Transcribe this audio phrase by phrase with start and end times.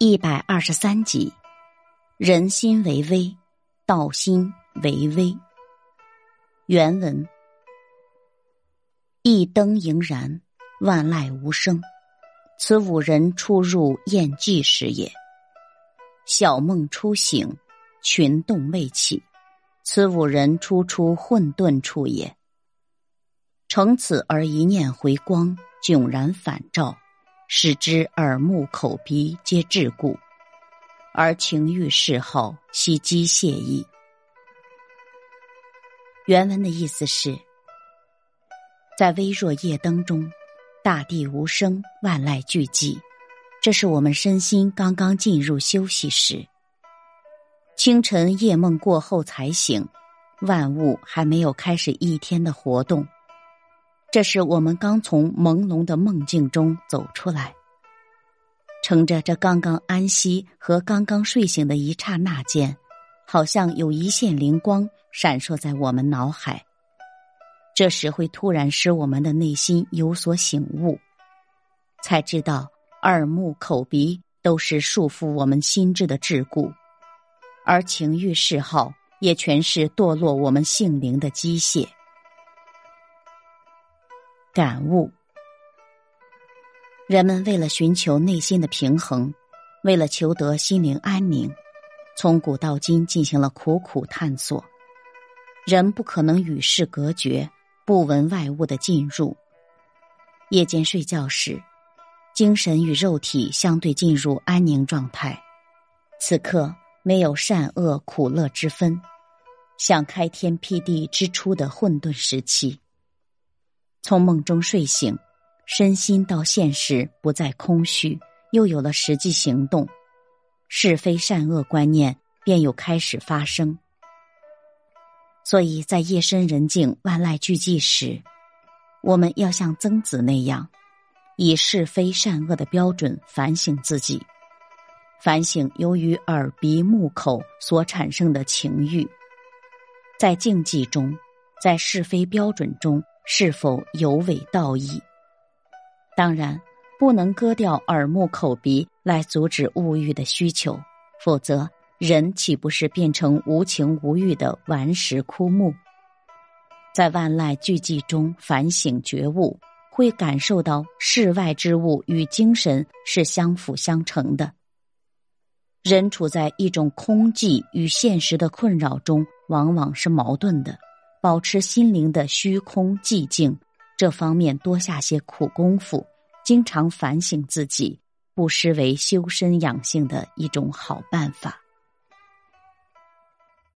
[0.00, 1.32] 一百二十三集，
[2.18, 3.36] 人心为微，
[3.84, 5.36] 道心为微。
[6.66, 7.28] 原文：
[9.22, 10.40] 一灯盈然，
[10.80, 11.82] 万籁无声。
[12.60, 15.10] 此五人出入宴祭时也。
[16.26, 17.56] 小梦初醒，
[18.00, 19.20] 群动未起。
[19.82, 22.36] 此五人初出混沌处也。
[23.66, 26.96] 乘此而一念回光，迥然反照。
[27.50, 30.14] 使之耳目口鼻皆桎梏，
[31.14, 33.84] 而情欲嗜好悉机械意。
[36.26, 37.34] 原文的意思是，
[38.98, 40.30] 在微弱夜灯中，
[40.84, 43.00] 大地无声，万籁俱寂。
[43.62, 46.46] 这是我们身心刚刚进入休息时，
[47.78, 49.88] 清晨夜梦过后才醒，
[50.42, 53.08] 万物还没有开始一天的活动。
[54.10, 57.54] 这是我们刚从朦胧的梦境中走出来，
[58.82, 62.74] 乘着这刚刚安息和刚刚睡醒的一刹那间，
[63.26, 66.64] 好像有一线灵光闪烁在我们脑海。
[67.74, 70.98] 这时会突然使我们的内心有所醒悟，
[72.02, 72.66] 才知道
[73.02, 76.72] 耳目口鼻都是束缚我们心智的桎梏，
[77.66, 81.86] 而情欲嗜好也全是堕落我们性灵的机械。
[84.58, 85.08] 感悟：
[87.06, 89.32] 人们为了寻求内心的平衡，
[89.84, 91.48] 为了求得心灵安宁，
[92.16, 94.64] 从古到今进行了苦苦探索。
[95.64, 97.48] 人不可能与世隔绝，
[97.86, 99.36] 不闻外物的进入。
[100.50, 101.62] 夜间睡觉时，
[102.34, 105.40] 精神与肉体相对进入安宁状态，
[106.20, 109.00] 此刻没有善恶苦乐之分，
[109.78, 112.80] 像开天辟地之初的混沌时期。
[114.08, 115.18] 从梦中睡醒，
[115.66, 118.18] 身心到现实不再空虚，
[118.52, 119.86] 又有了实际行动，
[120.66, 123.78] 是非善恶观念便又开始发生。
[125.44, 128.22] 所以在夜深人静、万籁俱寂时，
[129.02, 130.66] 我们要像曾子那样，
[131.36, 134.22] 以是非善恶的标准反省自己，
[135.22, 139.06] 反省由于耳鼻目口所产生的情欲，
[140.18, 141.14] 在静寂中，
[141.62, 143.04] 在是非标准中。
[143.30, 144.98] 是否有违道义？
[146.16, 146.58] 当然，
[146.98, 150.80] 不能割掉耳目口鼻来阻止物欲的需求，
[151.22, 151.68] 否则
[151.98, 155.74] 人岂不是变成无情无欲的顽石枯木？
[156.94, 159.60] 在万籁俱寂中反省觉悟，
[159.90, 164.50] 会感受到世外之物与精神是相辅相成的。
[165.82, 170.78] 人处在一种空寂与现实的困扰中，往往是矛盾的。
[171.20, 173.58] 保持心灵的虚空寂静，
[173.96, 176.06] 这方面多下些苦功夫，
[176.44, 177.98] 经常反省自己，
[178.34, 181.60] 不失为修身养性的一种好办法。